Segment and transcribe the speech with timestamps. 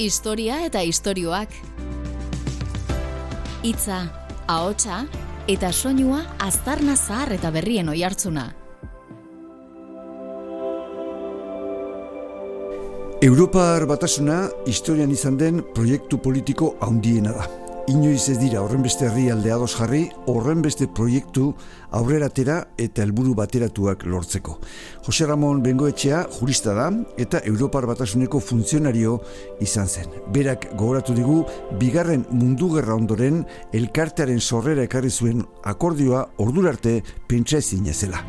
[0.00, 1.52] Historia eta istorioak.
[3.60, 3.98] Hitza,
[4.48, 5.02] ahotsa
[5.44, 8.46] eta soinua aztarna zahar eta berrien oihartzuna.
[13.20, 17.59] Europar batasuna historian izan den proiektu politiko handiena da
[17.90, 21.48] inoiz ez dira horren beste herri ados jarri, horren beste proiektu
[21.98, 24.58] aurreratera eta helburu bateratuak lortzeko.
[25.06, 29.20] Jose Ramon Bengoetxea jurista da eta Europar Batasuneko funtzionario
[29.60, 30.12] izan zen.
[30.32, 31.40] Berak gogoratu digu,
[31.80, 38.22] bigarren mundu gerra ondoren elkartearen sorrera ekarri zuen akordioa ordurarte pentsa ezin ezela.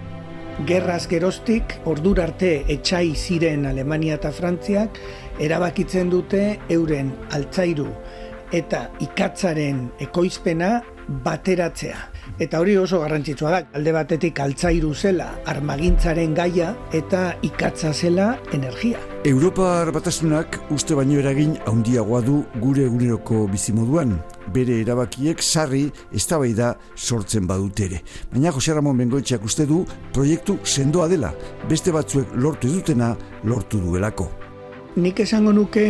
[0.67, 4.99] Gerraz gerostik, ordurarte etxai ziren Alemania eta Frantziak,
[5.41, 7.88] erabakitzen dute euren altzairu
[8.51, 10.81] eta ikatzaren ekoizpena
[11.25, 11.97] bateratzea.
[12.41, 18.99] Eta hori oso garrantzitsua da, alde batetik altzairu zela armagintzaren gaia eta ikatza zela energia.
[19.27, 24.16] Europar batasunak uste baino eragin handiagoa du gure eguneroko bizimoduan.
[24.55, 25.83] Bere erabakiek sarri
[26.17, 28.02] eztabaida sortzen badute ere.
[28.33, 31.36] Baina Jose Ramon Bengoetxeak uste du proiektu sendoa dela,
[31.69, 34.41] beste batzuek lortu dutena lortu duelako.
[34.92, 35.86] Nik esango nuke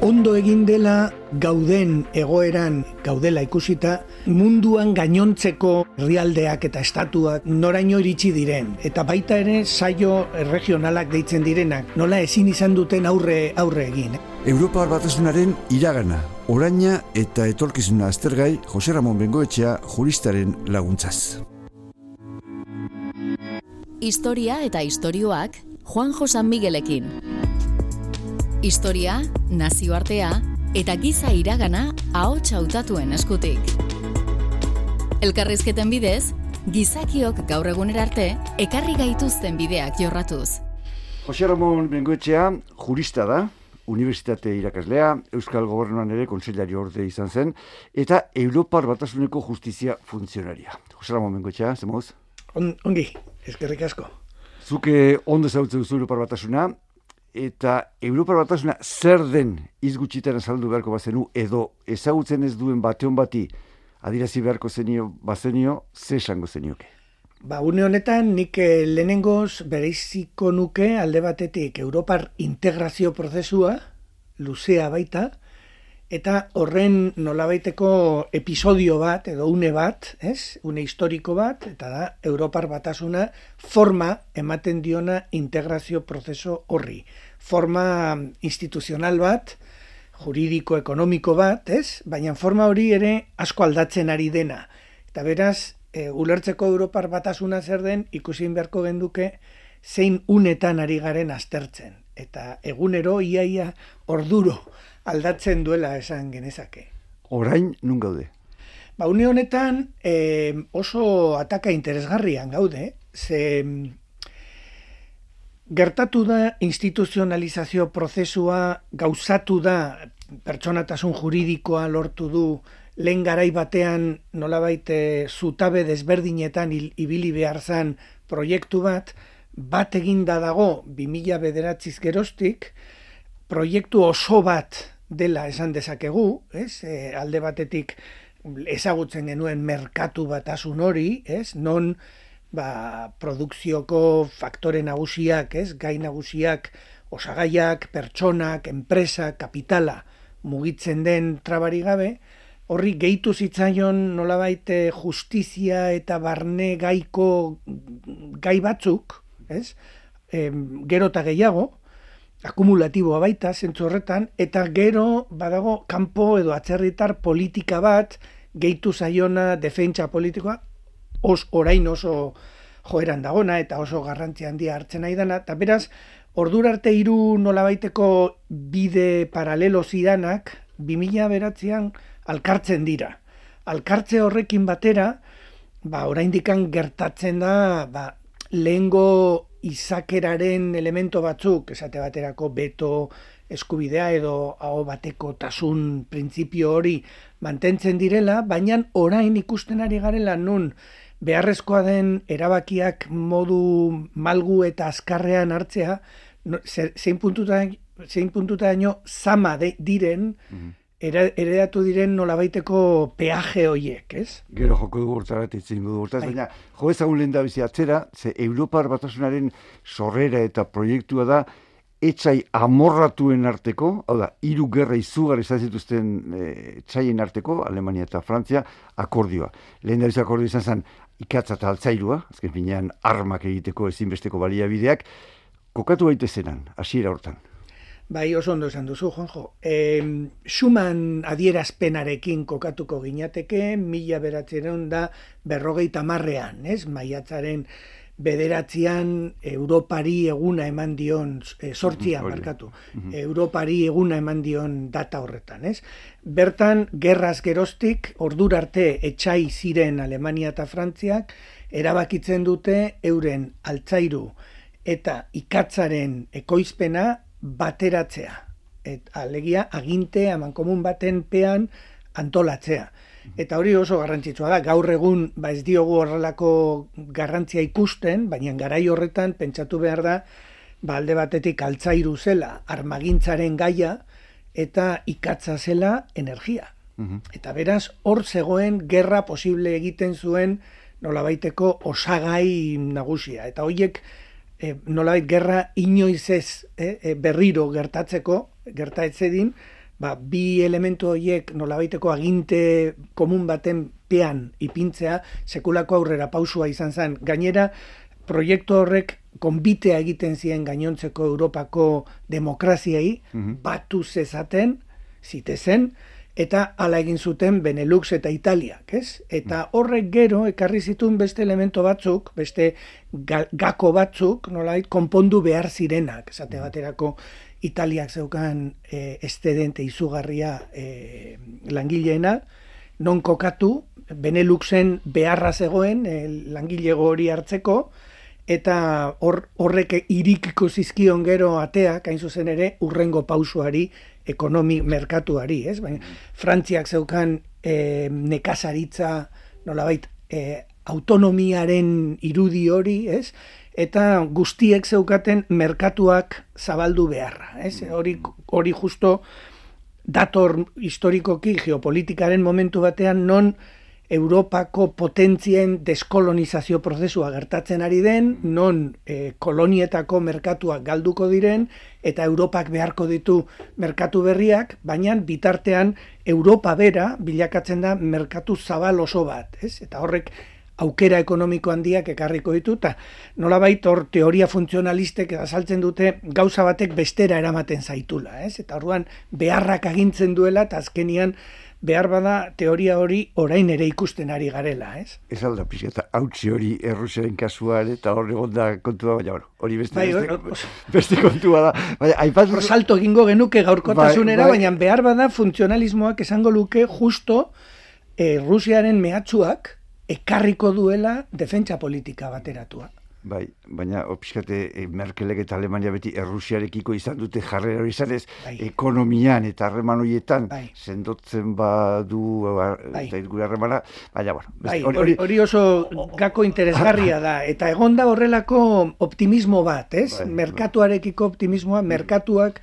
[0.00, 8.70] ondo egin dela gauden egoeran gaudela ikusita munduan gainontzeko herrialdeak eta estatuak noraino iritsi diren
[8.88, 14.16] eta baita ere saio regionalak deitzen direnak nola ezin izan duten aurre aurre egin.
[14.46, 21.44] Europa batasunaren iragana, oraina eta etorkizuna aztergai Jose Ramon Bengoetxea juristaren laguntzaz.
[24.00, 27.37] Historia eta istorioak Juan Josan Miguelekin.
[28.58, 29.20] Historia,
[29.54, 30.32] nazioartea
[30.74, 33.60] eta giza iragana ahots hautatuen eskutik.
[35.22, 36.32] Elkarrizketen bidez,
[36.74, 40.58] gizakiok gaur egunera arte ekarri gaituzten bideak jorratuz.
[41.28, 43.44] Jose Ramon Bengoetxea jurista da,
[43.86, 47.54] Unibertsitate irakaslea, Euskal Gobernuan ere kontseilari orde izan zen,
[47.94, 50.74] eta Europar Batasuneko Justizia funtzionaria.
[50.98, 52.08] Jose Ramon Bengoetxea, zemoz?
[52.58, 53.06] On, ongi,
[53.46, 54.10] eskerrik asko.
[54.66, 56.66] Zuke ondo zautzen duzu Europar Batasuna,
[57.38, 63.46] eta Europa batasuna zer den izgutxitan azaldu beharko bazenu edo ezagutzen ez duen bateon bati
[64.02, 66.86] adirazi beharko zenio bazenio ze esango zenioke.
[67.40, 73.76] Ba, une honetan nik eh, lehenengoz bereiziko nuke alde batetik Europar integrazio prozesua
[74.38, 75.30] luzea baita
[76.10, 77.90] eta horren nolabaiteko
[78.32, 80.58] episodio bat edo une bat, ez?
[80.64, 83.28] Une historiko bat eta da Europar batasuna
[83.58, 87.04] forma ematen diona integrazio prozeso horri
[87.38, 89.56] forma instituzional bat,
[90.18, 92.02] juridiko ekonomiko bat, ez?
[92.04, 94.64] Baina forma hori ere asko aldatzen ari dena.
[95.08, 99.38] Eta beraz, e, ulertzeko Europar batasuna zer den, ikusi beharko genduke,
[99.82, 101.94] zein unetan ari garen aztertzen.
[102.16, 103.72] Eta egunero, iaia,
[104.06, 104.58] orduro
[105.08, 106.88] aldatzen duela esan genezake.
[107.30, 108.28] Orain, nun gaude?
[108.98, 113.62] Ba, une honetan e, oso ataka interesgarrian gaude, ze
[115.68, 120.08] Gertatu da instituzionalizazio prozesua gauzatu da
[120.44, 122.44] pertsonatasun juridikoa lortu du
[122.96, 127.96] lehen garai batean nolabait eh, zutabe desberdinetan ibili behar zan
[128.28, 129.12] proiektu bat,
[129.52, 132.72] bat eginda dago 2000 bederatziz gerostik,
[133.48, 136.84] proiektu oso bat dela esan dezakegu, ez?
[136.84, 137.94] E, alde batetik
[138.68, 141.54] ezagutzen genuen merkatu batasun hori, ez?
[141.56, 141.94] non
[142.52, 146.70] ba, produkzioko faktore nagusiak, ez, gai nagusiak,
[147.10, 150.02] osagaiak, pertsonak, enpresa, kapitala
[150.42, 152.18] mugitzen den trabari gabe,
[152.68, 157.28] horri gehitu zitzaion nolabait eh, justizia eta barne gaiko
[158.44, 159.74] gai batzuk, ez,
[160.32, 160.50] e,
[160.88, 161.64] gero eta gehiago,
[162.44, 168.18] akumulatiboa baita, zentzu horretan, eta gero badago kanpo edo atzerritar politika bat,
[168.54, 170.58] gehitu zaiona defentsa politikoa,
[171.20, 172.34] os, orain oso
[172.88, 175.88] joeran dagona eta oso garrantzi handia hartzen nahi dana, eta beraz,
[176.34, 178.08] ordur arte hiru nolabaiteko
[178.48, 181.92] bide paralelo zidanak, 2000 beratzean
[182.26, 183.18] alkartzen dira.
[183.66, 185.20] Alkartze horrekin batera,
[185.82, 188.12] ba, orain dikan gertatzen da, ba,
[188.50, 192.92] lehengo izakeraren elemento batzuk, esate baterako beto
[193.50, 196.98] eskubidea edo hau bateko tasun printzipio hori
[197.44, 200.72] mantentzen direla, baina orain ikusten ari garela nun
[201.20, 206.00] beharrezkoa den erabakiak modu malgu eta azkarrean hartzea,
[206.64, 207.62] zein puntuta,
[208.06, 212.80] zein puntuta daño zama de, diren, mm eredatu diren nolabaiteko
[213.16, 214.42] peaje hoiek, ez?
[214.50, 216.34] Gero joko dugu urtzarat itzin dugu urtzarat, bai.
[216.34, 216.48] baina
[216.80, 219.52] jo ezagun lehen da bizi atzera, ze Europar batasunaren
[219.84, 221.44] sorrera eta proiektua da
[222.02, 228.20] etxai amorratuen arteko, hau da, hiru gerra izugarri izan zituzten e, etxaien arteko, Alemania eta
[228.22, 228.62] Frantzia,
[228.96, 229.50] akordioa.
[229.82, 230.84] Lehen da akordio izan zen,
[231.22, 235.04] ikatza eta altzairua, azken finean armak egiteko ezinbesteko baliabideak,
[235.72, 237.38] kokatu baita zenan, hasiera hortan.
[238.08, 239.42] Bai, oso ondo esan duzu, Juanjo.
[239.60, 240.00] E,
[240.48, 245.02] Schumann adierazpenarekin kokatuko ginateke, mila beratzen da
[245.44, 246.86] berrogeita marrean, ez?
[246.88, 247.66] Maiatzaren
[248.18, 252.70] bederatzean Europari eguna eman dion, e, sortzian, markatu,
[253.12, 255.78] Europari eguna eman dion data horretan, ez?
[256.22, 261.32] Bertan, gerraz gerostik, ordur arte etxai ziren Alemania eta Frantziak,
[261.70, 264.24] erabakitzen dute euren altzairu
[264.88, 267.06] eta ikatzaren ekoizpena
[267.40, 268.34] bateratzea.
[268.88, 271.68] Et, alegia, aginte, aman komun baten pean
[272.18, 272.88] antolatzea.
[273.36, 276.50] Eta hori oso garrantzitsua da, gaur egun ba ez diogu horrelako
[277.14, 280.16] garrantzia ikusten, baina garai horretan pentsatu behar da,
[280.80, 283.98] ba alde batetik altzairu zela, armagintzaren gaia,
[284.54, 286.72] eta ikatza zela energia.
[287.30, 290.56] Eta beraz, hor zegoen gerra posible egiten zuen
[291.00, 293.46] nolabaiteko osagai nagusia.
[293.46, 294.00] Eta horiek
[294.58, 298.40] e, nolait gerra inoiz ez e, berriro gertatzeko,
[298.74, 299.52] gerta etzedin,
[299.98, 302.60] ba, bi elementu horiek nolabaiteko aginte
[303.18, 307.16] komun baten pean ipintzea, sekulako aurrera pausua izan zen.
[307.22, 307.68] Gainera,
[308.28, 311.88] proiektu horrek konbitea egiten ziren gainontzeko Europako
[312.30, 314.78] demokraziai, mm batu zezaten,
[315.24, 315.90] zitezen,
[316.38, 319.20] eta hala egin zuten Benelux eta Italiak, ez?
[319.28, 319.70] Eta mm.
[319.74, 322.70] horrek gero ekarri zituen beste elemento batzuk, beste
[323.10, 326.68] gako batzuk, nolait konpondu behar zirenak, esate mm.
[326.68, 327.16] baterako
[327.60, 331.38] Italiak zeukan e, estedente izugarria e,
[331.70, 332.40] langileena,
[332.98, 337.90] non kokatu, Beneluxen beharra zegoen e, langile hori hartzeko,
[338.48, 338.76] eta
[339.20, 343.84] hor, horrek irikiko zizkion gero ateak, hain zuzen ere, urrengo pausuari
[344.28, 345.78] ekonomi merkatuari, ez?
[345.84, 346.00] Baina
[346.38, 349.12] Frantziak zeukan e, nekazaritza
[349.68, 353.32] nolabait e, autonomiaren irudi hori, ez?
[353.78, 354.04] Eta
[354.34, 357.76] guztiek zeukaten merkatuak zabaldu beharra, ez?
[357.94, 358.16] Hori
[358.50, 359.20] hori justo
[360.02, 363.52] dator historikoki geopolitikaren momentu batean non
[364.10, 371.66] Europako potentzien deskolonizazio prozesua gertatzen ari den, non e, kolonietako merkatuak galduko diren,
[372.02, 373.42] eta Europak beharko ditu
[373.76, 375.92] merkatu berriak, baina bitartean
[376.24, 379.76] Europa bera bilakatzen da merkatu zabal oso bat, ez?
[379.84, 380.32] Eta horrek
[380.78, 382.94] aukera ekonomiko handiak ekarriko ditu, eta
[383.36, 383.60] nola
[383.90, 388.58] hor teoria funtzionalistek azaltzen dute gauza batek bestera eramaten zaitula, ez?
[388.60, 391.34] Eta horrean beharrak agintzen duela, eta azkenian
[391.80, 395.18] behar bada teoria hori orain ere ikusten ari garela, ez?
[395.30, 399.94] Ez alda, pixka, eta hautsi hori errusiaren kasuan, eta hori gonda kontua, baina hori beste,
[399.94, 400.10] bai,
[400.48, 401.72] beste, beste kontua da.
[402.00, 402.54] Baina, aipat...
[402.66, 404.58] salto egingo genuke gaurkotasunera, bai, bai.
[404.58, 407.52] baina behar bada funtzionalismoak esango luke justo
[408.16, 409.77] eh, Rusiaren mehatxuak
[410.08, 412.88] ekarriko duela defentsa politika bateratua.
[413.28, 418.54] Bai, baina opiskate e, Merkelek eta Alemania beti Errusiarekiko izan dute jarrera hori izan bai.
[418.68, 420.62] ekonomian eta harreman horietan bai.
[420.72, 423.04] sendotzen badu bai.
[423.08, 423.82] eta gure harremana,
[424.14, 424.54] baina bueno.
[424.62, 425.62] Bai, hori, hori oso
[426.16, 428.60] gako interesgarria da, eta egonda horrelako
[428.98, 430.12] optimismo bat, ez?
[430.20, 432.62] Bai, Merkatuarekiko optimismoa, merkatuak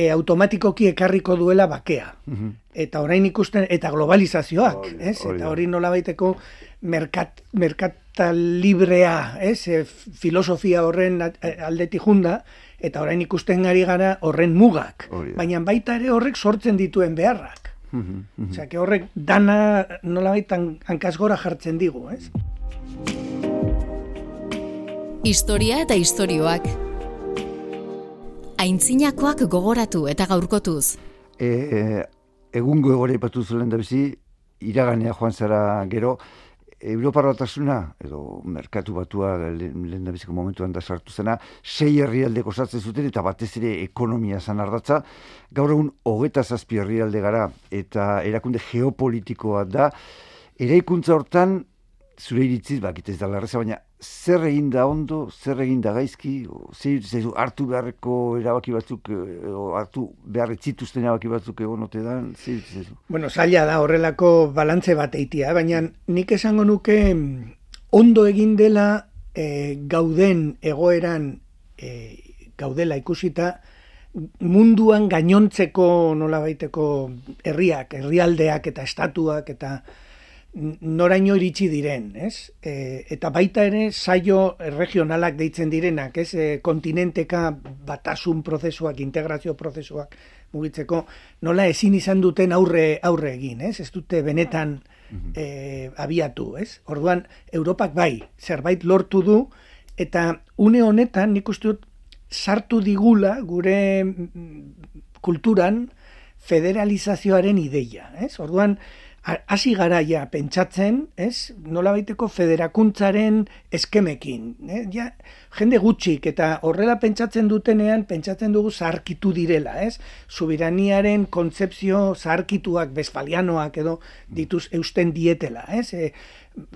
[0.00, 2.14] e, automatikoki ekarriko duela bakea.
[2.26, 2.50] Mhm.
[2.84, 5.18] Eta orain ikusten, eta globalizazioak, ez?
[5.26, 6.36] Eta hori nola baiteko
[6.80, 9.66] merkat, merkata librea, ez?
[9.68, 12.40] E, filosofia horren aldeti junda,
[12.78, 15.10] eta orain ikusten ari gara horren mugak.
[15.36, 17.74] Baina baita ere horrek sortzen dituen beharrak.
[17.90, 18.50] Mhm, mhm.
[18.52, 22.30] Osea, que horrek dana nola baitan hankasgora jartzen digu, ez?
[25.24, 26.89] Historia eta istorioak
[28.60, 30.98] aintzinakoak gogoratu eta gaurkotuz.
[31.40, 31.80] E, e,
[32.60, 34.10] egungo egore ipatu zuen da bizi,
[34.60, 36.18] iraganea joan zara gero,
[36.80, 42.80] Europa ratasuna, edo merkatu batua lehen da biziko momentuan da sartu zena, sei herrialde kosatzen
[42.80, 45.02] zuten eta batez ere ekonomia zan ardatza.
[45.52, 49.90] Gaur egun hogeta zazpi herrialde gara eta erakunde geopolitikoa da.
[50.60, 51.62] Eraikuntza hortan,
[52.20, 56.32] zure iritziz, bakit ez da larreza, baina zer egin da ondo, zer egin da gaizki,
[56.72, 62.02] zer, zer hartu beharreko erabaki batzuk, eh, o, hartu behar etzituzten erabaki batzuk egon ote
[62.04, 65.54] da, zer, zer, Bueno, zaila da horrelako balantze bat eitia, eh?
[65.54, 67.52] baina nik esango nuke mm,
[68.00, 68.86] ondo egin dela
[69.34, 71.34] e, gauden egoeran
[71.76, 71.92] e,
[72.58, 73.54] gaudela ikusita,
[74.40, 76.86] munduan gainontzeko nola baiteko
[77.46, 79.76] herriak, herrialdeak eta estatuak eta
[80.52, 82.50] noraino iritsi diren, ez?
[82.62, 86.34] E, eta baita ere saio regionalak deitzen direnak, ez?
[86.34, 87.50] E, kontinenteka
[87.86, 90.16] batasun prozesuak, integrazio prozesuak
[90.52, 91.04] mugitzeko,
[91.46, 93.78] nola ezin izan duten aurre aurre egin, ez?
[93.80, 94.80] Ez dute benetan
[95.34, 96.80] e, abiatu, ez?
[96.90, 99.38] Orduan, Europak bai, zerbait lortu du,
[100.00, 101.86] eta une honetan nik uste dut
[102.30, 105.84] sartu digula gure mm, kulturan
[106.40, 108.38] federalizazioaren ideia, ez?
[108.40, 108.78] Orduan,
[109.22, 111.52] hasi garaia pentsatzen, ez?
[111.68, 114.54] Nola baiteko federakuntzaren eskemekin.
[114.68, 114.84] Eh?
[114.94, 115.10] Ja,
[115.58, 119.98] jende gutxik eta horrela pentsatzen dutenean, pentsatzen dugu zarkitu direla, ez?
[120.28, 123.98] Subiraniaren kontzepzio zarkituak, besfalianoak edo
[124.28, 125.92] dituz eusten dietela, ez?
[125.92, 126.12] E,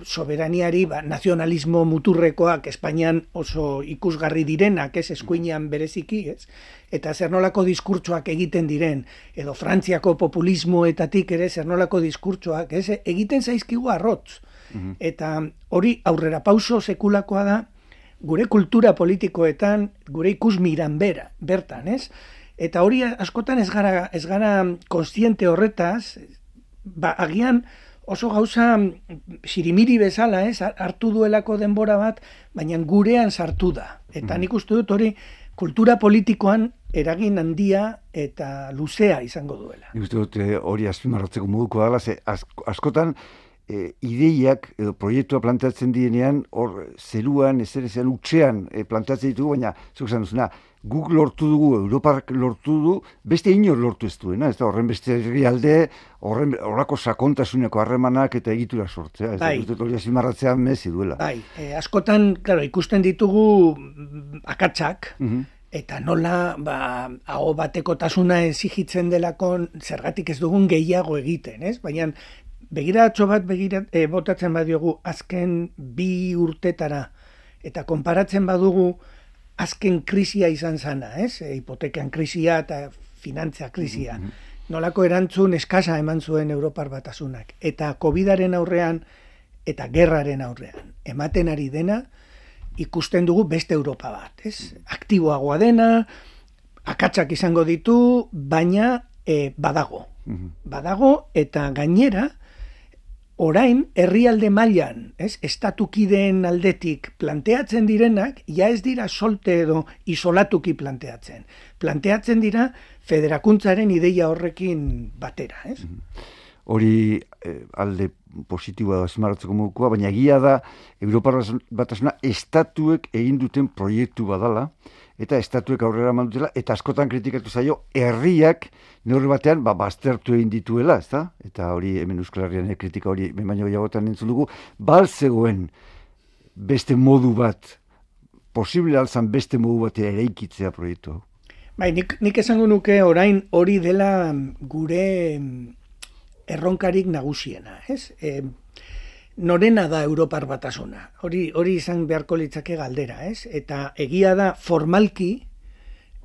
[0.03, 6.47] soberaniari ba, nazionalismo muturrekoak Espainian oso ikusgarri direnak, ez eskuinean bereziki, ez?
[6.95, 9.03] Eta zer nolako diskurtsoak egiten diren,
[9.35, 13.01] edo Frantziako populismoetatik ere zer nolako diskurtsoak, ez?
[13.03, 14.39] Egiten zaizkigu arrotz.
[14.73, 14.95] Mhm.
[14.99, 17.59] Eta hori aurrera pauso sekulakoa da,
[18.21, 22.09] gure kultura politikoetan, gure ikus miran bera, bertan, ez?
[22.57, 26.17] Eta hori askotan ez gara, ez gara konstiente horretaz,
[26.83, 27.65] ba, agian,
[28.07, 28.75] oso gauza
[29.43, 32.21] sirimiri bezala, ez, hartu duelako denbora bat,
[32.53, 33.87] baina gurean sartu da.
[34.13, 35.11] Eta nik uste dut hori
[35.55, 39.91] kultura politikoan eragin handia eta luzea izango duela.
[39.93, 43.15] Nik uste dut eh, hori azpimarratzeko moduko dela, ze askotan
[43.67, 49.73] e, ideiak edo proiektua planteatzen dienean, hor zeruan, ezer ezean utxean e, planteatzen ditugu, baina
[49.97, 50.49] zuk zan duzuna,
[50.85, 52.93] guk lortu dugu, Europak lortu du,
[53.25, 55.17] beste inor lortu ez duena, ez da horren beste
[55.49, 55.75] alde,
[56.21, 59.57] horren horako sakontasuneko harremanak eta egitura sortzea, ez bai.
[59.65, 61.17] da hori azimarratzea mezi duela.
[61.17, 65.43] Bai, e, askotan, claro, ikusten ditugu mm, akatsak, mhm.
[65.75, 66.77] eta nola, ba,
[67.33, 71.79] hau bateko tasuna ezigitzen delako zergatik ez dugun gehiago egiten, ez?
[71.81, 72.11] Baina
[72.71, 77.09] begiratxo bat begirat, e, botatzen badiogu azken bi urtetara
[77.65, 78.93] eta konparatzen badugu
[79.57, 81.41] azken krisia izan zana, ez?
[81.41, 82.89] E, hipotekan krisia eta
[83.21, 84.19] finantza krisia.
[84.19, 84.51] Mm-hmm.
[84.73, 87.53] Nolako erantzun eskasa eman zuen Europar batasunak.
[87.61, 89.03] Eta COVIDaren aurrean
[89.65, 90.93] eta gerraren aurrean.
[91.05, 92.01] Ematen ari dena
[92.81, 94.73] ikusten dugu beste Europa bat, ez?
[94.91, 95.89] Aktiboagoa dena,
[96.85, 97.97] akatsak izango ditu,
[98.31, 100.05] baina e, badago.
[100.25, 100.49] Mm-hmm.
[100.73, 102.29] Badago eta gainera,
[103.37, 111.43] orain herrialde mailan, ez, estatukideen aldetik planteatzen direnak, ja ez dira solte edo isolatuki planteatzen.
[111.79, 112.69] Planteatzen dira
[113.05, 115.81] federakuntzaren ideia horrekin batera, ez?
[115.83, 116.31] Mhm.
[116.65, 118.07] Hori eh, alde
[118.49, 120.55] positiboa esmarratzeko modukoa, baina egia da
[121.03, 121.37] Europar
[121.69, 124.71] batasuna estatuek egin duten proiektu badala,
[125.19, 128.67] eta estatuek aurrera mandutela, eta askotan kritikatu zaio, herriak
[129.07, 131.29] neurri batean, ba, baztertu egin dituela, ezta?
[131.45, 135.69] Eta hori, hemen Euskal Herrian kritika hori, baino jagotan entzun dugu, bal zegoen
[136.55, 137.77] beste modu bat,
[138.55, 141.23] posible alzan beste modu bat eraikitzea proiektu hau.
[141.75, 144.31] Bai, nik, nik esango nuke orain hori dela
[144.71, 145.07] gure
[146.47, 148.13] erronkarik nagusiena, ez?
[148.21, 148.39] E,
[149.37, 151.11] norena da Europar batasuna.
[151.21, 153.45] Hori hori izan beharko litzake galdera, ez?
[153.51, 155.47] Eta egia da formalki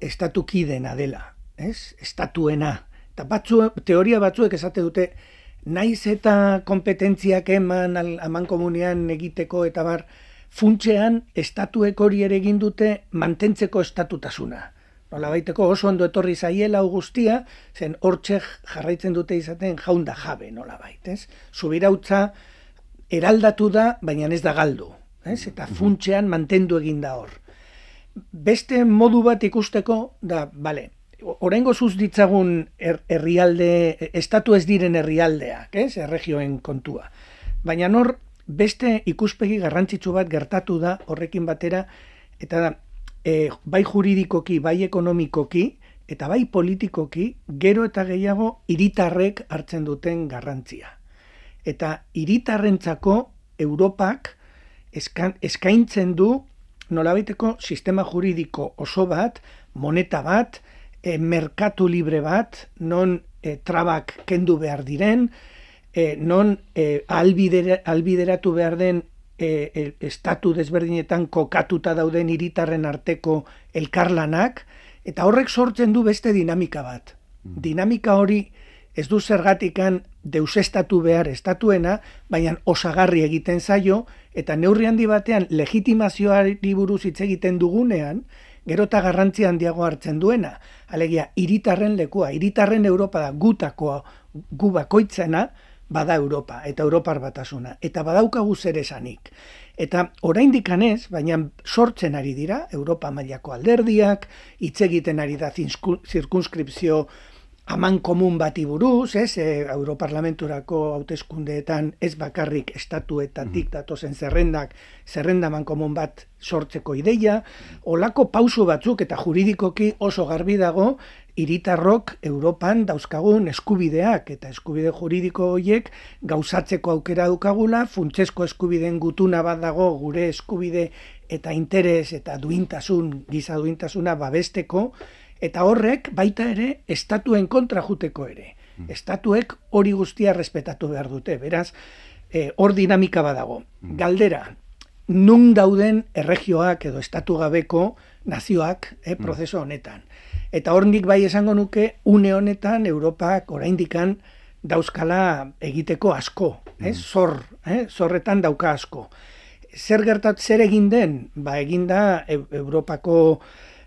[0.01, 1.95] estatukidena dela, ez?
[2.01, 2.73] Estatuena.
[3.13, 5.11] Eta batzu, teoria batzuek esate dute
[5.67, 10.07] naiz eta kompetentziak eman aman komunian egiteko eta bar
[10.51, 14.63] funtzean estatuek hori ere egin dute mantentzeko estatutasuna.
[15.11, 18.39] Nola baiteko oso ondo etorri zaiela augustia, zen hortxe
[18.73, 21.27] jarraitzen dute izaten jaunda jabe, nola baitez.
[21.51, 22.33] Subirautza,
[23.11, 24.93] eraldatu da, baina ez da galdu.
[25.25, 25.47] Ez?
[25.47, 25.75] Eta mhm.
[25.75, 27.35] funtsean mantendu egin da hor.
[28.33, 30.91] Beste modu bat ikusteko, da, bale,
[31.23, 35.97] orengo zuz ditzagun er, herrialde, estatu ez diren herrialdeak, ez?
[35.99, 37.11] erregioen kontua.
[37.65, 41.85] Baina nor, beste ikuspegi garrantzitsu bat gertatu da horrekin batera,
[42.41, 42.71] eta da,
[43.25, 45.67] e, bai juridikoki, bai ekonomikoki,
[46.11, 50.97] eta bai politikoki, gero eta gehiago hiritarrek hartzen duten garrantzia
[51.65, 53.17] eta hiritarrentzako
[53.59, 54.37] Europak
[54.93, 56.31] eskaintzen du
[56.91, 59.41] nolabaiteko sistema juridiko oso bat,
[59.75, 60.61] moneta bat,
[61.03, 65.29] e, merkatu libre bat, non e, trabak kendu behar diren,
[65.95, 69.05] e, non e, albideratu behar den
[69.39, 74.67] e, estatu desberdinetan kokatuta dauden hiritarren arteko elkarlanak,
[75.05, 77.15] eta horrek sortzen du beste dinamika bat.
[77.45, 77.63] Mm.
[77.65, 78.43] Dinamika hori
[78.95, 84.05] ez du zergatikan deusestatu behar estatuena, baina osagarri egiten zaio,
[84.35, 88.25] eta neurri handi batean legitimazioari buruz hitz egiten dugunean,
[88.67, 90.59] gero eta garrantzi handiago hartzen duena.
[90.89, 94.03] Alegia, iritarren lekua, iritarren Europa da gutakoa
[94.35, 95.49] gu bakoitzena,
[95.91, 99.33] bada Europa, eta Europar batasuna, eta badaukagu zer esanik.
[99.81, 104.29] Eta oraindik anez, baina sortzen ari dira, Europa mailako alderdiak,
[104.61, 107.07] hitz egiten ari da zirkunskripzio
[107.71, 113.73] aman komun bati buruz, ez, e, Europarlamenturako hauteskundeetan ez bakarrik estatuetatik mm.
[113.77, 114.75] datozen zerrendak,
[115.07, 117.41] zerrenda aman komun bat sortzeko ideia,
[117.87, 120.97] olako pausu batzuk eta juridikoki oso garbi dago,
[121.39, 125.93] iritarrok Europan dauzkagun eskubideak eta eskubide juridiko horiek
[126.27, 130.91] gauzatzeko aukera dukagula, funtsesko eskubideen gutuna bat dago gure eskubide
[131.31, 134.91] eta interes eta duintasun, giza duintasuna babesteko,
[135.41, 138.55] eta horrek baita ere estatuen kontra juteko ere.
[138.77, 138.91] Mm.
[138.93, 141.73] Estatuek hori guztia respetatu behar dute, beraz,
[142.33, 143.63] e, hor dinamika badago.
[143.81, 143.97] Mm.
[143.97, 144.43] Galdera,
[145.09, 150.05] nun dauden erregioak edo estatu gabeko nazioak e, prozeso honetan.
[150.53, 154.19] Eta hor nik bai esango nuke, une honetan Europak oraindikan
[154.63, 156.93] dauzkala egiteko asko, eh?
[156.95, 157.87] zor, eh?
[157.89, 159.09] zorretan dauka asko.
[159.71, 161.31] Zer gertat, zer egin den?
[161.35, 163.41] Ba, eginda Europako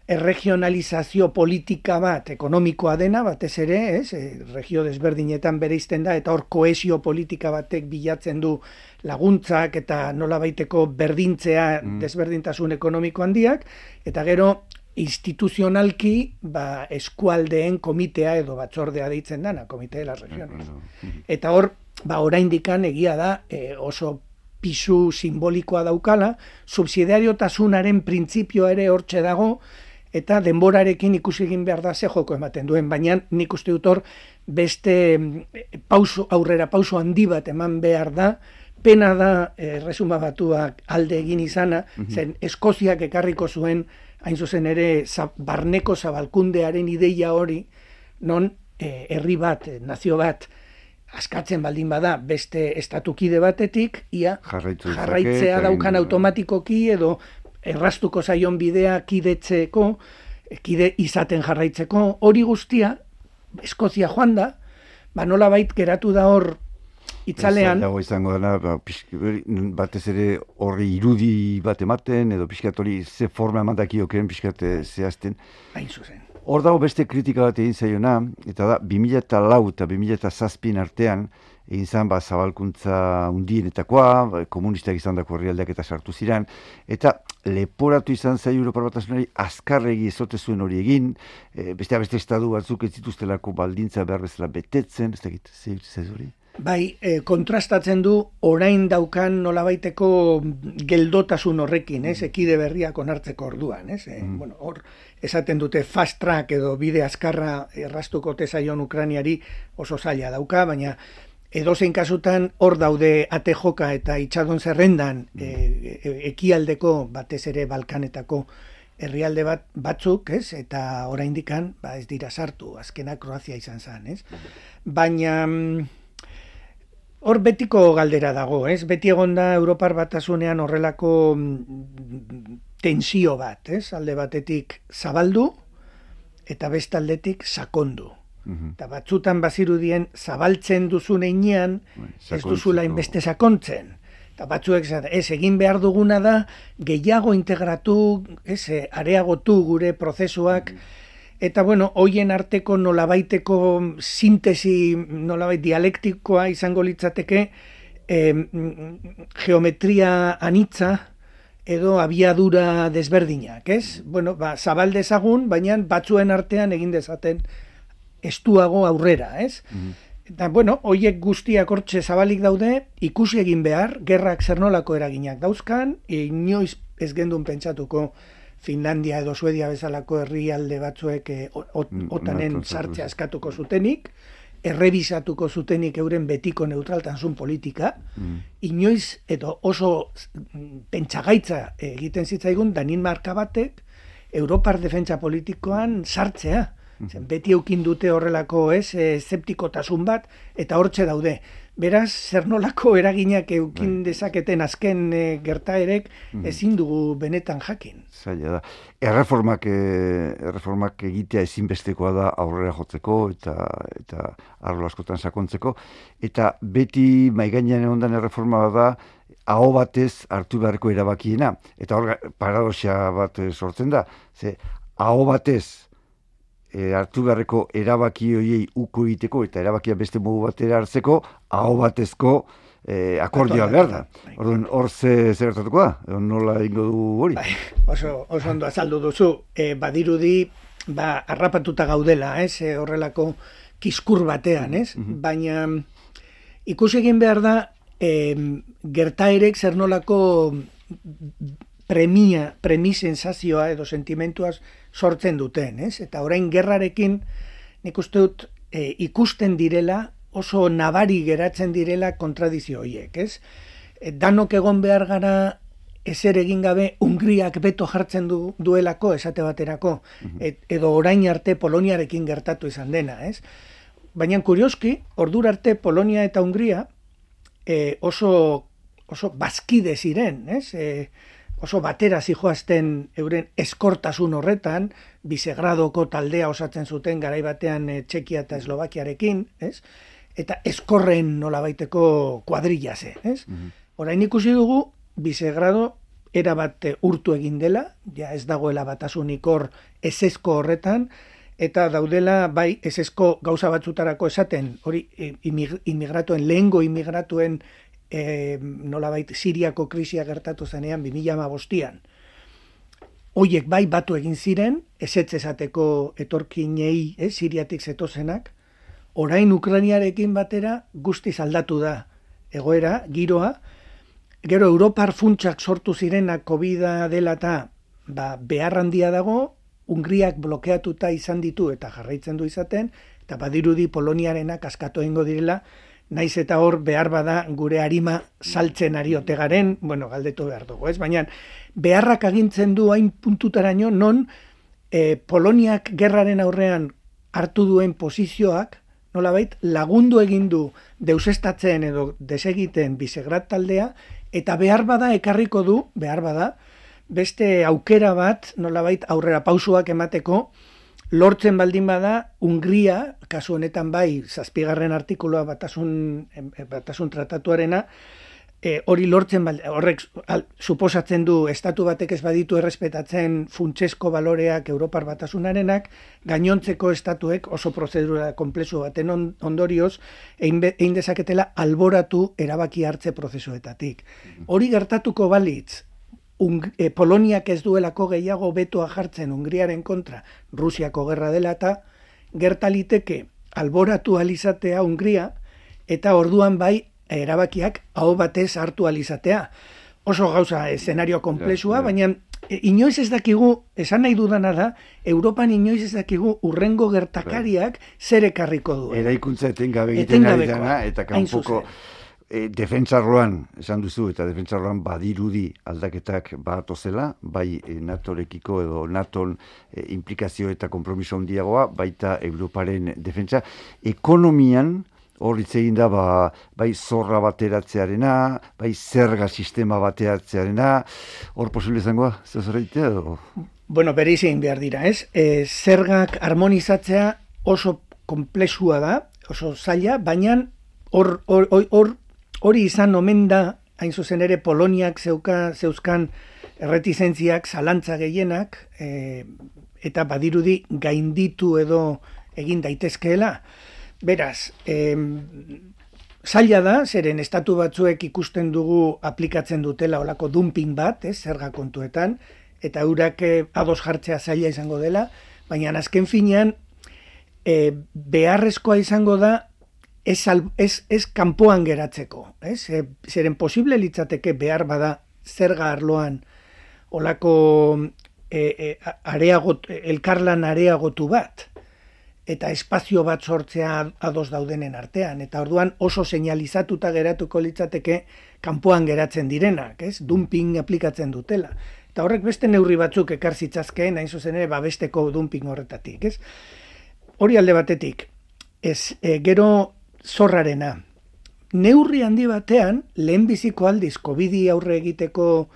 [0.08, 6.46] erregionalizazio politika bat ekonomikoa dena, batez ere, ez, e, regio desberdinetan bere da, eta hor
[6.50, 8.60] koesio politika batek bilatzen du
[9.04, 12.00] laguntzak eta nola baiteko berdintzea mm.
[12.00, 13.66] desberdintasun ekonomiko handiak,
[14.06, 20.68] eta gero instituzionalki ba, eskualdeen komitea edo batzordea deitzen dana, komite de las regiones.
[21.28, 21.72] Eta hor,
[22.04, 24.20] ba, oraindikan egia da e, oso
[24.64, 26.34] pisu simbolikoa daukala,
[26.66, 29.58] subsidiariotasunaren printzipioa ere hortxe dago,
[30.14, 34.04] eta denborarekin ikusi egin behar da ze joko ematen duen, baina nik uste dut hor
[34.46, 35.42] beste mm,
[35.88, 38.30] pauso, aurrera pauso handi bat eman behar da,
[38.84, 43.86] pena da e, resuma batuak alde egin izana, mm zen Eskoziak ekarriko zuen,
[44.24, 45.06] hain zuzen ere,
[45.38, 47.64] barneko zabalkundearen ideia hori,
[48.22, 50.48] non e, herri bat, e, nazio bat,
[51.14, 57.18] askatzen baldin bada beste estatukide batetik, ia jarraitzea daukan automatikoki edo
[57.66, 59.88] errastuko zaion bidea kidetzeko,
[60.64, 62.98] kide izaten jarraitzeko, hori guztia,
[63.62, 64.48] Eskozia joan da,
[65.14, 66.56] ba nola bait geratu da hor
[67.30, 67.84] itzalean.
[67.84, 68.78] Dago izango dena, ba,
[69.78, 75.38] batez ere horri irudi bat ematen, edo pixkat hori ze forma emandakioken pixkat eh, zehazten.
[75.76, 76.22] Hain zuzen.
[76.44, 78.18] Hor dago beste kritika bat egin zaiona,
[78.50, 81.30] eta da, 2000 eta lau eta 2000 eta zazpin artean,
[81.70, 86.46] egin zan, ba, zabalkuntza undienetakoa, ba, komunistak izan dako herrialdeak eta sartu ziren,
[86.88, 91.14] eta leporatu izan zai Europar Batasunari azkarregi ezote zuen hori egin,
[91.56, 96.32] e, beste beste estadu batzuk ez zituztelako baldintza behar bezala betetzen, ez da ez hori?
[96.54, 98.12] Bai, e, kontrastatzen du
[98.46, 100.08] orain daukan nolabaiteko
[100.86, 104.84] geldotasun horrekin, ez, ekide berriak onartzeko orduan, ez, e, bueno, hor,
[105.24, 109.40] esaten dute fast track edo bide azkarra errastuko tezaion Ukraniari
[109.82, 110.94] oso zaila dauka, baina
[111.54, 115.42] edozein kasutan hor daude ate joka eta itxadon zerrendan mm.
[115.42, 118.46] e, e, ekialdeko batez ere balkanetako
[119.04, 120.54] herrialde bat batzuk, ez?
[120.58, 124.22] Eta oraindikan ba ez dira sartu, azkena Kroazia izan zen, ez?
[124.86, 125.88] Baina mm,
[127.22, 128.84] hor betiko galdera dago, ez?
[128.90, 133.94] Beti egonda Europar batasunean horrelako mm, tensio bat, ez?
[133.94, 135.52] Alde batetik zabaldu
[136.50, 138.12] eta bestaldetik sakondu.
[138.46, 138.74] Mhm.
[138.76, 143.94] Eta batzutan bazirudien zabaltzen duzun einean bai, ez duzula inbeste sakontzen.
[144.34, 146.34] Eta batzuek ez egin behar duguna da
[146.80, 150.80] gehiago integratu, ez, eh, areagotu gure prozesuak, mhm.
[151.40, 153.58] eta bueno, hoien arteko nolabaiteko
[154.00, 157.50] sintesi, nolabait dialektikoa izango litzateke,
[158.08, 158.34] eh,
[159.46, 161.14] geometria anitza,
[161.66, 164.02] edo abiadura desberdinak, ez?
[164.04, 167.40] Bueno, ba, zabal dezagun, baina batzuen artean egin dezaten
[168.24, 169.62] estuago aurrera, ez?
[169.72, 175.42] Mm Eta, bueno, hoiek guztiak hortxe zabalik daude, ikusi egin behar, gerrak zer nolako eraginak
[175.42, 178.14] dauzkan, e, inoiz ez gendun pentsatuko
[178.64, 184.08] Finlandia edo Suedia bezalako herrialde batzuek e, mm, otanen sartzea eskatuko zutenik,
[184.64, 188.38] errebisatuko zutenik euren betiko neutraltasun politika, mm.
[188.70, 189.90] inoiz edo oso
[190.90, 193.84] pentsagaitza egiten zitzaigun danin marka batek
[194.32, 196.64] Europar defentsa politikoan sartzea.
[197.10, 201.40] Zen, beti eukin dute horrelako ez, zeptikotasun bat, eta hortxe daude.
[201.74, 204.12] Beraz, zer nolako eraginak eukin bai.
[204.12, 206.10] dezaketen azken e, gertaerek
[206.46, 208.04] ezin dugu benetan jakin.
[208.14, 208.60] Zaila da.
[209.02, 213.56] Erreformak, e, erreformak egitea ezinbestekoa da aurrera jotzeko eta
[213.98, 214.28] eta
[214.62, 215.74] arlo askotan sakontzeko.
[216.22, 218.92] Eta beti maiganean egon erreforma da,
[219.50, 221.56] aho batez hartu beharko erabakiena.
[221.78, 224.06] Eta hor paradoxia bat sortzen da.
[224.38, 224.54] Ze,
[225.02, 225.90] aho batez
[226.74, 231.20] e, hartu beharreko erabaki hoiei uko egiteko eta erabakia beste modu batera hartzeko
[231.54, 232.34] aho batezko
[232.84, 234.02] e, akordioa behar da.
[234.36, 236.20] Orduan, hor ze zertatuko da?
[236.20, 237.38] Nola ingo du hori?
[237.38, 237.56] Bai,
[237.88, 239.30] oso, oso ondo azaldu duzu.
[239.56, 240.50] E, badirudi,
[240.88, 242.62] ba, arrapatuta gaudela, ez?
[242.62, 243.34] E, horrelako
[243.84, 244.96] kiskur batean, ez?
[244.98, 245.22] Mhm.
[245.22, 245.68] Baina
[246.66, 247.56] ikusi egin behar da
[248.00, 248.36] e,
[248.84, 250.20] gertaerek zer nolako
[251.88, 254.58] premia, premi sensazioa edo sentimentuaz
[254.94, 256.00] sortzen duten, ez?
[256.02, 257.20] Eta orain gerrarekin
[257.84, 263.40] nik uste dut e, ikusten direla oso nabari geratzen direla kontradizio horiek, ez?
[264.00, 265.36] E, danok egon behar gara
[266.06, 270.58] ezer egin gabe Hungriak beto jartzen du, duelako esate baterako, mhm.
[270.70, 273.40] edo orain arte Poloniarekin gertatu izan dena, ez?
[274.14, 276.88] Baina kurioski, ordura arte Polonia eta Hungria
[277.66, 278.68] e, oso,
[279.08, 280.74] oso bazkide ziren, ez?
[280.74, 281.10] E,
[281.64, 284.90] oso batera zijoazten euren eskortasun horretan,
[285.24, 289.78] bisegradoko taldea osatzen zuten garai batean e, Txekia eta Eslovakiarekin, ez?
[290.36, 292.04] Eta eskorren nolabaiteko
[292.46, 293.46] kuadrilla ze, ez?
[293.48, 294.80] Mm Orain ikusi dugu,
[295.22, 295.84] bisegrado
[296.34, 297.84] era bat urtu egin dela,
[298.18, 299.68] ja ez dagoela batasunik hor
[300.02, 301.06] esesko horretan,
[301.62, 305.36] eta daudela bai esesko gauza batzutarako esaten, hori e,
[305.94, 307.62] imigratuen, lehengo imigratuen
[308.14, 312.02] e, nolabait Siriako krisia gertatu zenean 2000 bostian.
[313.34, 318.52] Oiek bai batu egin ziren, esetz esateko etorkinei, eh, Siriatik zetozenak,
[319.14, 321.96] orain Ukrainiarekin batera guzti aldatu da
[322.52, 323.56] egoera, giroa,
[324.44, 327.56] gero Europar funtsak sortu zirenak covid dela eta
[328.08, 329.56] ba, behar handia dago,
[329.94, 332.92] Ungriak blokeatuta izan ditu eta jarraitzen du izaten,
[333.26, 335.58] eta badirudi Poloniarenak askatu egingo direla,
[336.14, 340.98] naiz eta hor behar bada gure harima saltzen ari otegaren, bueno, galdetu behar dugu, ez?
[341.02, 341.26] Baina
[341.74, 344.28] beharrak agintzen du hain puntutaraino non
[344.92, 346.92] e, Poloniak gerraren aurrean
[347.34, 348.78] hartu duen posizioak,
[349.14, 350.68] nolabait lagundu egin du
[351.00, 353.94] deusestatzen edo desegiten bisegrat taldea,
[354.32, 356.54] eta behar bada ekarriko du, behar bada,
[357.10, 360.48] beste aukera bat, nolabait aurrera pausuak emateko,
[361.12, 366.28] lortzen baldin bada, Hungria, kasu honetan bai, zazpigarren artikuloa batasun,
[366.70, 367.84] batasun tratatuarena,
[368.64, 374.70] e, hori lortzen baldin, horrek al, suposatzen du estatu batek ez baditu errespetatzen funtsesko baloreak
[374.74, 375.90] Europar batasunarenak,
[376.30, 379.98] gainontzeko estatuek oso prozedura komplezu baten ondorioz,
[380.40, 384.06] egin, egin dezaketela alboratu erabaki hartze prozesuetatik.
[384.48, 385.84] Hori gertatuko balitz,
[386.78, 391.78] e, Poloniak ez duelako gehiago betoa jartzen Hungriaren kontra Rusiako gerra dela eta
[392.34, 393.26] gertaliteke
[393.56, 395.32] alboratu alizatea Hungria
[395.88, 399.50] eta orduan bai erabakiak hau batez hartu alizatea.
[400.04, 402.10] Oso gauza eszenario komplexua, baina
[402.50, 404.70] e, inoiz ez dakigu, esan nahi dudana da,
[405.06, 408.94] Europan inoiz ez dakigu urrengo gertakariak zer ekarriko du.
[409.00, 411.64] Eraikuntza etengabe egiten ari dana, eta kanpoko
[412.30, 419.36] e, defentsarroan, esan duzu, eta defentsarroan badirudi aldaketak bat zela, bai e, NATO-rekiko edo NATO-n
[419.72, 423.44] e, implikazio eta kompromiso handiagoa, baita Europaren defentsa.
[423.84, 424.76] Ekonomian,
[425.24, 426.06] hor hitz egin da, ba,
[426.58, 428.14] bai zorra bateratzearena,
[428.60, 430.76] bai zerga sistema bateratzearena,
[431.36, 433.18] hor posible izangoa, zer edo?
[433.68, 435.08] Bueno, bere izin behar dira, ez?
[435.14, 438.96] E, zergak harmonizatzea oso komplexua da,
[439.30, 440.42] oso zaila, baina
[440.92, 441.96] hor, hor, hor
[442.44, 446.10] Hori izan omen da, hain zuzen ere, Poloniak zeuka, zeuzkan
[446.60, 449.24] erretizentziak, zalantza gehienak, e,
[449.80, 451.80] eta badirudi gainditu edo
[452.36, 453.38] egin daitezkeela.
[454.04, 454.76] Beraz, e,
[456.28, 462.18] zaila da, zeren estatu batzuek ikusten dugu aplikatzen dutela olako dumping bat, ez, zerga kontuetan,
[462.64, 465.08] eta eurak eh, ados jartzea zaila izango dela,
[465.48, 466.56] baina azken finean,
[467.46, 469.34] e, beharrezkoa izango da
[470.06, 472.28] ez, ez, ez kanpoan geratzeko.
[472.42, 472.70] Ez?
[472.70, 476.20] E, zeren posible litzateke behar bada zerga arloan
[476.94, 477.36] olako
[478.30, 481.48] e, e, areagot, elkarlan areagotu bat
[482.24, 485.22] eta espazio bat sortzea ados daudenen artean.
[485.22, 488.04] Eta orduan oso seinalizatuta geratuko litzateke
[488.44, 489.98] kanpoan geratzen direnak, ez?
[490.00, 491.52] dumping aplikatzen dutela.
[491.92, 496.06] Eta horrek beste neurri batzuk ekar zitzazkeen, hain zuzen ere, babesteko dumping horretatik.
[496.06, 496.18] Ez?
[497.20, 498.08] Hori alde batetik,
[498.64, 499.48] ez, e, gero
[500.04, 500.78] zorrarena.
[501.54, 505.50] Neurri handi batean, lehenbiziko aldiz, covid aurre egiteko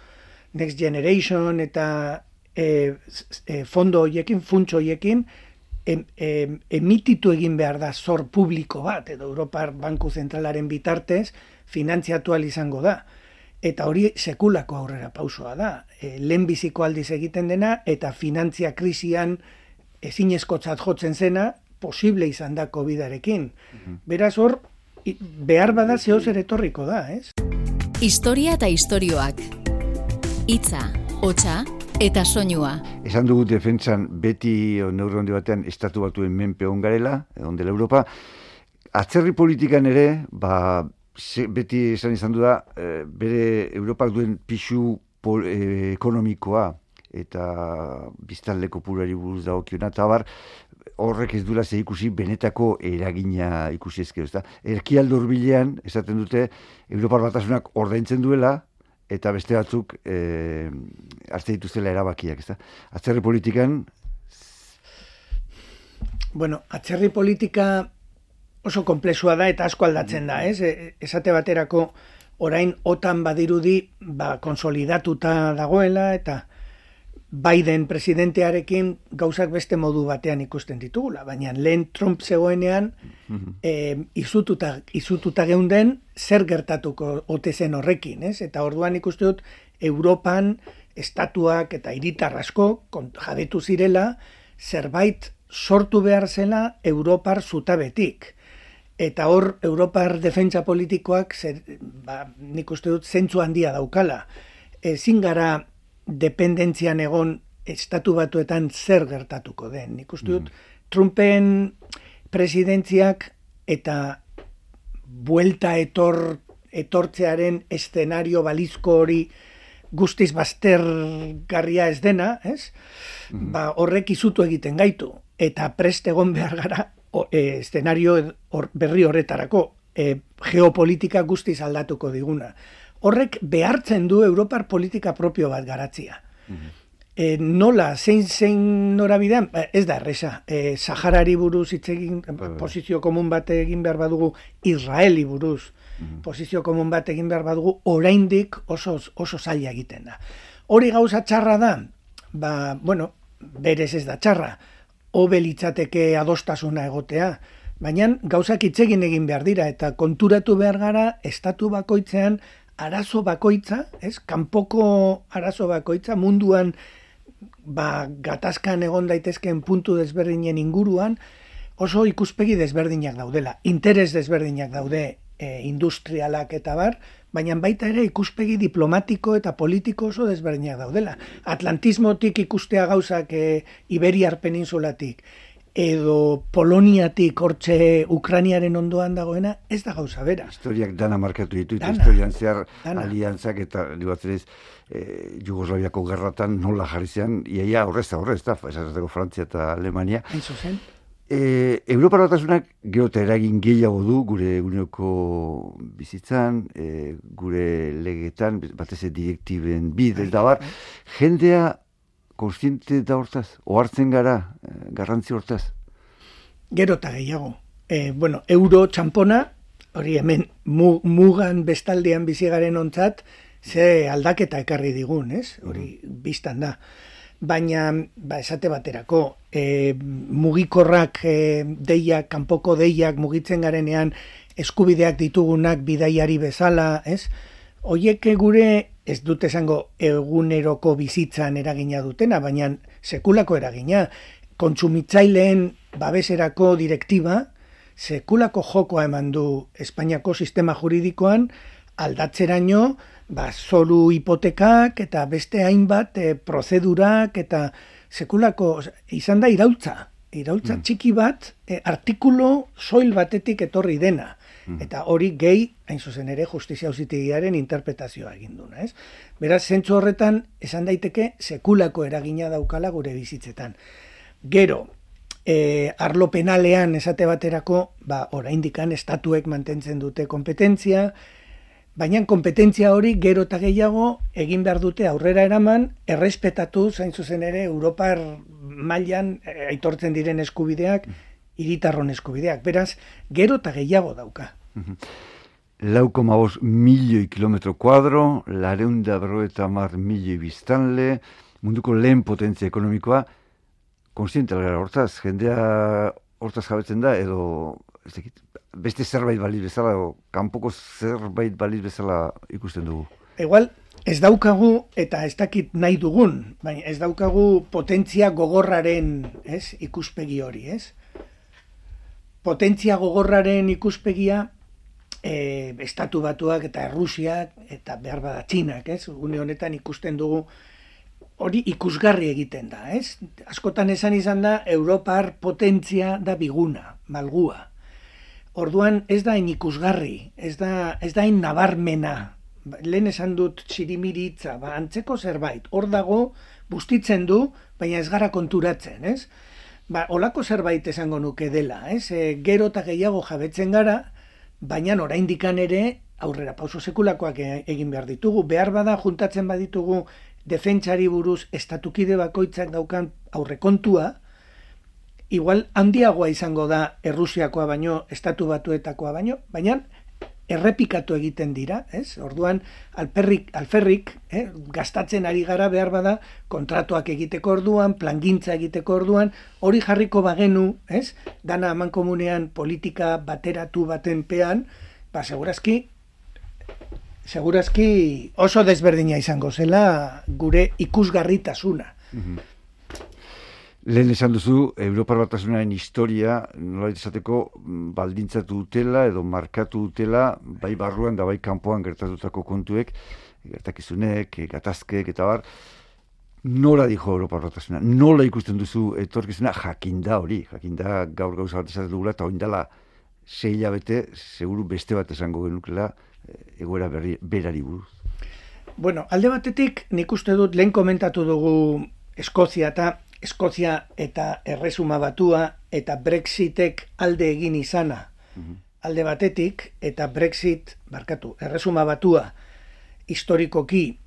[0.54, 2.24] Next Generation eta
[2.56, 2.96] e,
[3.46, 5.26] e, fondo hoiekin, funtso hoiekin,
[5.86, 6.06] em,
[6.70, 11.34] emititu egin behar da zor publiko bat, edo Europar Banku Zentralaren bitartez,
[11.66, 13.06] finantziatu izango da.
[13.62, 15.86] Eta hori sekulako aurrera pausoa da.
[16.00, 19.40] E, lehenbiziko aldiz egiten dena, eta finantzia krisian
[20.02, 23.52] ezinezkotzat jotzen zena, posible izan da COVID-arekin.
[24.06, 24.60] Beraz hor,
[25.48, 27.32] behar bada zehoz ere etorriko da, ez?
[28.02, 29.42] Historia eta istorioak.
[30.48, 30.84] Itza,
[31.22, 31.64] hotxa
[32.00, 32.76] eta soinua.
[33.08, 38.04] Esan dugu defentsan beti handi batean estatu batuen menpe ongarela, ondela Europa.
[38.94, 40.86] Atzerri politikan ere, ba,
[41.50, 45.00] beti esan izan du da, e, bere Europak duen pixu
[45.44, 46.68] e, ekonomikoa
[47.18, 47.48] eta
[48.30, 50.26] biztanleko purari buruz dagokiona, eta bar,
[50.96, 54.44] horrek ez dula ze ikusi benetako eragina ikusi ezkero, ezta?
[54.64, 56.48] Erkialdo urbilean, esaten dute,
[56.90, 58.54] Europar batasunak ordaintzen duela,
[59.10, 60.70] eta beste batzuk e,
[61.32, 62.58] hartze dituzela erabakiak, ezta?
[62.92, 63.80] Atzerri politikan...
[66.34, 67.88] Bueno, atzerri politika
[68.68, 70.60] oso komplexua da eta asko aldatzen da, ez?
[70.62, 71.88] E, esate baterako
[72.44, 76.44] orain otan badirudi ba, konsolidatuta dagoela eta
[77.30, 82.94] Biden presidentearekin gauzak beste modu batean ikusten ditugula, baina lehen Trump zegoenean
[83.64, 88.40] e, izututa, izututa geunden zer gertatuko ote zen horrekin, ez?
[88.42, 89.44] Eta orduan ikuste dut
[89.82, 90.56] Europan
[90.96, 94.08] estatuak eta hiritarrasko jabetu zirela
[94.58, 98.36] zerbait sortu behar zela Europar zutabetik.
[98.98, 104.24] Eta hor Europar defentsa politikoak zer, ba, nik uste dut zentzu handia daukala.
[104.82, 105.68] Ezin gara
[106.08, 109.98] dependentzian egon estatu batuetan zer gertatuko den.
[110.00, 110.74] Nik uste dut, mm.
[110.90, 111.50] Trumpen
[112.32, 113.32] presidentziak
[113.68, 114.22] eta
[115.04, 116.40] buelta etor,
[116.72, 119.22] etortzearen estenario balizko hori
[119.92, 122.72] guztiz baztergarria ez dena, ez?
[123.32, 123.52] Mm.
[123.52, 125.12] Ba, horrek izutu egiten gaitu.
[125.38, 128.18] Eta prest egon behar gara o, e, estenario
[128.74, 129.64] berri horretarako
[129.96, 130.16] e,
[130.52, 132.54] geopolitika guztiz aldatuko diguna
[133.02, 136.22] horrek behartzen du Europar politika propio bat garatzia.
[137.18, 138.60] E, nola, zein zein
[138.98, 142.52] norabidean, ba, ez da erresa, e, Saharari buruz hitz egin, bai, bai.
[142.60, 144.34] posizio komun bat egin behar badugu,
[144.70, 145.72] Israeli buruz,
[146.22, 150.20] posizio komun bat egin behar badugu, oraindik oso, oso zaila egiten da.
[150.68, 151.72] Hori gauza txarra da,
[152.34, 154.52] ba, bueno, berez ez da txarra,
[155.18, 157.32] hobe litzateke adostasuna egotea,
[157.82, 162.40] baina gauzak itzegin egin behar dira, eta konturatu behar gara, estatu bakoitzean,
[162.78, 164.20] arazo bakoitza, ez?
[164.20, 166.74] Kanpoko arazo bakoitza munduan
[167.66, 171.18] ba gatazkan egon daitezkeen puntu desberdinen inguruan
[171.78, 173.58] oso ikuspegi desberdinak daudela.
[173.64, 175.04] Interes desberdinak daude
[175.38, 176.98] e, industrialak eta bar,
[177.34, 181.18] baina baita ere ikuspegi diplomatiko eta politiko oso desberdinak daudela.
[181.46, 183.44] Atlantismotik ikustea gauzak e,
[183.94, 185.22] Iberiar peninsulatik,
[185.78, 187.78] edo Poloniatik hortxe
[188.10, 190.48] Ukraniaren ondoan dagoena, ez da gauza bera.
[190.50, 194.42] Historiak dana markatu ditu, eta historian zehar aliantzak eta libatzerez
[194.90, 200.24] e, Jugoslaviako gerratan nola jarri zean, iaia horrez da horrez da, Frantzia eta Alemania.
[200.34, 200.80] Hain zen.
[201.30, 205.10] E, Europa batasunak geota eragin gehiago du gure uneko
[205.78, 210.64] bizitzan, e, gure legetan, batez direktiben bidez da bar,
[211.20, 211.76] jendea
[212.38, 215.74] konstiente da hortaz, ohartzen gara, eh, garrantzi hortaz?
[216.72, 217.58] Gero eta gehiago.
[217.90, 219.42] E, bueno, euro txampona,
[219.98, 223.24] hori hemen mugan bestaldean bizigaren ontzat,
[223.64, 225.58] ze aldaketa ekarri digun, ez?
[225.64, 226.18] Hori mm.
[226.24, 226.78] biztan da.
[227.40, 229.22] Baina, ba, esate baterako,
[229.52, 234.14] e, mugikorrak e, deiak, kanpoko deiak mugitzen garenean,
[234.58, 237.28] eskubideak ditugunak bidaiari bezala, ez?
[237.88, 238.68] Oieke gure
[239.08, 242.68] ez dut esango eguneroko bizitzan eragina dutena, baina
[243.00, 244.02] sekulako eragina.
[244.60, 245.62] Kontsumitzaileen
[246.02, 247.38] babeserako direktiba,
[247.96, 249.46] sekulako jokoa eman du
[249.80, 251.48] Espainiako sistema juridikoan,
[252.04, 252.82] aldatzeraino,
[253.30, 257.70] ba, zoru hipotekak eta beste hainbat e, prozedurak eta
[258.12, 258.82] sekulako,
[259.16, 259.96] izan da iraultza,
[260.36, 260.84] iraultza mm.
[260.84, 264.34] txiki bat, e, artikulo soil batetik etorri dena.
[264.68, 264.82] Mm.
[264.84, 268.92] Eta hori gehi, hain zuzen ere, justizia ausitegiaren interpretazioa egin duna, ez?
[269.40, 273.78] Beraz, zentzu horretan, esan daiteke, sekulako eragina daukala gure bizitzetan.
[274.44, 274.82] Gero,
[275.46, 281.14] e, arlo penalean esate baterako, ba, oraindikan estatuek mantentzen dute kompetentzia,
[281.98, 287.64] baina kompetentzia hori gero eta gehiago egin behar dute aurrera eraman, errespetatu, zain zuzen ere,
[287.72, 288.20] Europar
[288.60, 291.27] mailan e, aitortzen diren eskubideak, mm
[291.58, 292.64] iritarron eskubideak.
[292.64, 292.98] Beraz,
[293.30, 294.54] gero eta gehiago dauka.
[295.80, 301.20] Lau koma milioi kilometro kuadro, lareunda berroeta mar milioi biztanle,
[301.62, 303.26] munduko lehen potentzia ekonomikoa,
[304.18, 307.78] konstiente gara hortaz, jendea hortaz jabetzen da, edo
[308.78, 313.06] beste zerbait baliz bezala, o kanpoko zerbait baliz bezala ikusten dugu.
[313.38, 313.70] Igual,
[314.06, 320.66] ez daukagu eta ez dakit nahi dugun, baina ez daukagu potentzia gogorraren, ez, ikuspegi hori,
[320.74, 320.94] ez?
[322.48, 324.46] Potentzia gogorraren ikuspegia
[325.20, 329.10] e, estatu batuak eta Errusiak eta behar bada Txinak, ez?
[329.12, 330.46] Une honetan ikusten dugu
[331.44, 333.18] hori ikusgarri egiten da, ez?
[333.52, 337.68] Askotan esan izan da Europar potentzia da biguna, malgua.
[338.58, 342.16] Orduan ez da ikusgarri, ez da, ez da nabarmena,
[342.82, 346.22] lehen esan dut txirimiritza, ba, antzeko zerbait, hor dago,
[346.70, 347.44] bustitzen du,
[347.80, 349.28] baina ez gara konturatzen, ez?
[349.88, 352.12] Ba, olako zerbait esango nuke dela, ez?
[352.12, 353.96] E, gero eta gehiago jabetzen gara,
[354.60, 355.82] baina oraindikan ere
[356.28, 360.02] aurrera pauso sekulakoak e, egin behar ditugu, behar bada juntatzen baditugu
[360.44, 364.10] defentsari buruz estatukide bakoitzak daukan aurrekontua,
[365.30, 369.82] igual handiagoa izango da Errusiakoa baino, estatu batuetakoa baino, baina
[370.48, 372.18] errepikatu egiten dira, ez?
[372.24, 372.62] Orduan
[372.96, 379.82] alperrik, alferrik, eh, gastatzen ari gara behar bada kontratuak egiteko orduan, plangintza egiteko orduan, hori
[379.84, 381.16] jarriko bagenu, ez?
[381.44, 384.66] Dana eman komunean politika bateratu baten pean,
[385.14, 385.90] ba segurazki
[387.28, 391.94] segurazki oso desberdina izango zela gure ikusgarritasuna.
[392.14, 392.57] Mm
[393.88, 400.74] Lehen esan duzu, Europar Batasunaren historia, nola izateko, mm, baldintzatu dutela edo markatu dutela, bai
[400.76, 402.92] barruan da bai kanpoan gertatutako kontuek,
[403.48, 405.46] gertakizunek, gatazkek eta bar,
[406.44, 409.56] nola dijo Europar Batasuna, nola ikusten duzu etorkizuna?
[409.56, 412.66] Jakinda hori, jakinda gaur gauza bat esatzen dugula, eta oindala
[413.26, 415.94] sei bete, seguru beste bat esango genukela,
[416.28, 417.88] eh, egoera berri, berari buruz.
[418.76, 425.58] Bueno, alde batetik nik uste dut lehen komentatu dugu Eskozia eta Eskozia eta erresuma batua
[425.72, 428.58] eta Brexitek alde egin izana mhm.
[428.82, 432.32] alde batetik eta Brexit, barkatu, erresuma batua
[433.08, 434.00] historikoki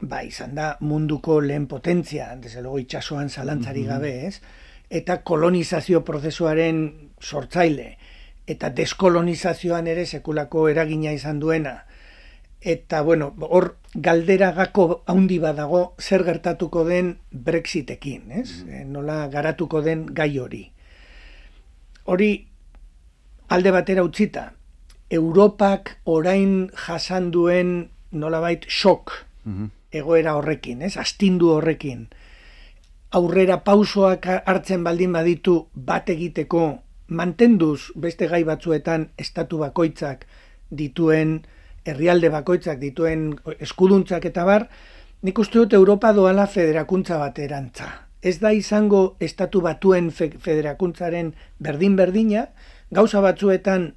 [0.00, 3.88] ba izan da munduko lehen potentzia, desde luego itxasoan zalantzari mhm.
[3.88, 4.40] gabe, ez?
[4.90, 7.96] Eta kolonizazio prozesuaren sortzaile
[8.46, 11.84] eta deskolonizazioan ere sekulako eragina izan duena
[12.64, 18.64] eta bueno, hor galdera gako haundi badago zer gertatuko den Brexitekin, ez?
[18.64, 20.64] Mm nola garatuko den gai hori.
[22.04, 22.30] Hori
[23.48, 24.52] alde batera utzita,
[25.10, 29.12] Europak orain jasan duen nolabait shock
[29.44, 30.96] mm egoera horrekin, ez?
[30.98, 32.08] Astindu horrekin.
[33.14, 36.64] Aurrera pausoak hartzen baldin baditu bat egiteko
[37.06, 40.26] mantenduz beste gai batzuetan estatu bakoitzak
[40.70, 41.44] dituen
[41.84, 44.68] herrialde bakoitzak dituen eskuduntzak eta bar,
[45.22, 47.90] nik uste dut Europa doala federakuntza baterantza.
[48.24, 52.48] Ez da izango estatu batuen federakuntzaren berdin-berdina,
[52.90, 53.92] gauza batzuetan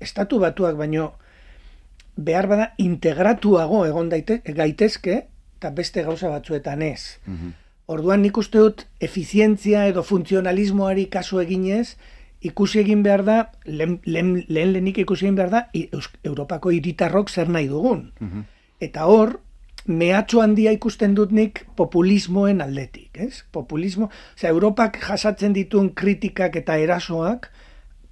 [0.00, 1.12] estatu batuak baino
[2.16, 5.22] behar bada integratuago egon daite, gaitezke,
[5.56, 7.18] eta beste gauza batzuetan ez.
[7.26, 7.54] Mhm.
[7.92, 11.96] Orduan nik uste dut efizientzia edo funtzionalismoari kasu eginez,
[12.42, 15.62] ikusi egin behar da, lehen, lehen, lehenik ikusi egin behar da,
[16.24, 18.10] Europako hiritarrok zer nahi dugun.
[18.20, 18.44] Mhm.
[18.82, 19.38] Eta hor,
[19.86, 23.42] mehatxo handia ikusten dut nik populismoen aldetik, ez?
[23.52, 27.50] Populismo, oza, Europak jasatzen dituen kritikak eta erasoak,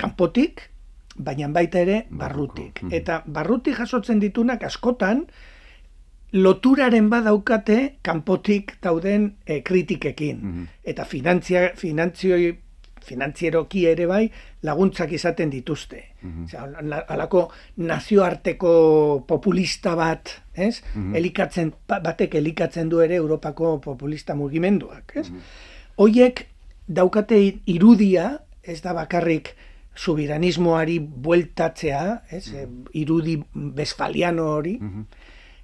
[0.00, 0.70] kanpotik,
[1.16, 2.82] baina baita ere barrutik.
[2.82, 2.92] Mhm.
[2.94, 5.26] Eta barrutik jasotzen ditunak askotan,
[6.32, 10.36] loturaren badaukate kanpotik dauden e, kritikekin.
[10.40, 10.66] Mhm.
[10.84, 12.58] Eta finantzia, finantzioi
[13.06, 14.24] finantzieroki ere bai
[14.66, 16.02] laguntzak izaten dituzte.
[16.22, 17.04] Mm -hmm.
[17.08, 20.82] alako nazioarteko populista bat, ez?
[20.94, 25.30] Mm Elikatzen, ba, batek elikatzen du ere Europako populista mugimenduak, ez?
[25.30, 25.40] Mm
[25.96, 26.46] Hoiek
[26.88, 29.54] daukate irudia, ez da bakarrik
[29.94, 32.52] subiranismoari bueltatzea, ez?
[32.52, 34.78] Mm Irudi besfaliano hori,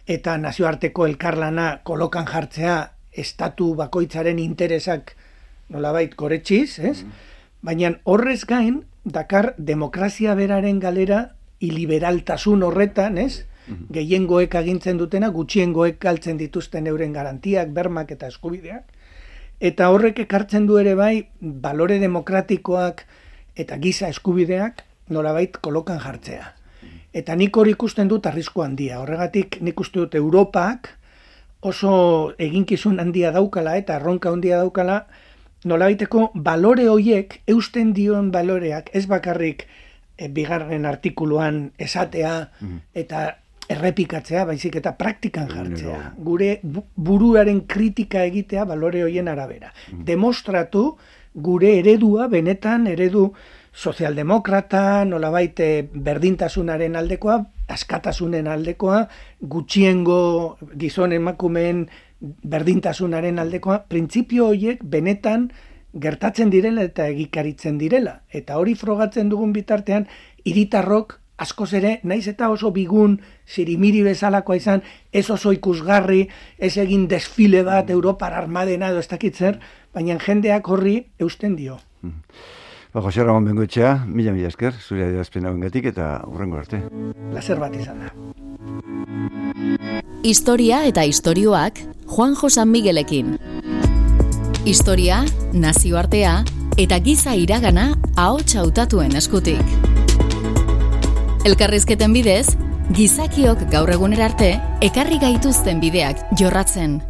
[0.06, 5.16] eta nazioarteko elkarlana kolokan jartzea estatu bakoitzaren interesak
[5.68, 7.02] nolabait koretxiz, ez?
[7.02, 7.24] Mm
[7.66, 13.46] Baina horrez gain, dakar demokrazia beraren galera iliberaltasun horretan, ez?
[13.66, 18.84] Mm Gehiengoek agintzen dutena, gutxiengoek galtzen dituzten euren garantiak, bermak eta eskubideak.
[19.60, 23.06] Eta horrek ekartzen du ere bai, balore demokratikoak
[23.56, 26.52] eta giza eskubideak nolabait kolokan jartzea.
[27.16, 29.00] Eta nik hori ikusten dut arrisko handia.
[29.00, 30.90] Horregatik nik uste dut Europak
[31.64, 35.06] oso eginkizun handia daukala eta erronka handia daukala,
[35.64, 39.66] nolabaiteko balore hoiek eusten dioen baloreak ez bakarrik
[40.18, 42.78] e, bigarren artikuluan esatea mhm.
[42.94, 43.26] eta
[43.68, 46.12] errepikatzea, baizik eta praktikan jartzea.
[46.22, 49.72] Gure buruaren kritika egitea balore hoien arabera.
[49.90, 50.04] Mhm.
[50.06, 50.86] Demostratu
[51.34, 53.32] gure eredua, benetan eredu
[53.76, 59.02] sozialdemokrata, nolabait eh, berdintasunaren aldekoa, askatasunen aldekoa,
[59.42, 61.88] gutxiengo gizon emakumeen
[62.20, 65.50] berdintasunaren aldekoa, printzipio horiek benetan
[66.00, 68.20] gertatzen direla eta egikaritzen direla.
[68.32, 70.06] Eta hori frogatzen dugun bitartean,
[70.44, 76.26] hiritarrok askoz ere, naiz eta oso bigun, zirimiri bezalakoa izan, ez oso ikusgarri,
[76.58, 79.60] ez egin desfile bat Europar armadena edo ez dakitzer,
[79.92, 81.80] baina jendeak horri eusten dio.
[82.96, 86.78] Ba, Jose Ramon Bengoetxea, mila mila esker, zure adierazpen gatik eta urrengo arte.
[87.28, 88.08] Lazer bat izan da.
[90.24, 93.36] Historia eta istorioak Juan Josan Miguelekin.
[94.64, 95.18] Historia,
[95.52, 96.38] nazioartea
[96.78, 99.60] eta giza iragana ahots hautatuen eskutik.
[101.44, 102.56] Elkarrizketen bidez,
[102.96, 107.02] gizakiok gaur egunera arte ekarri gaituzten bideak jorratzen.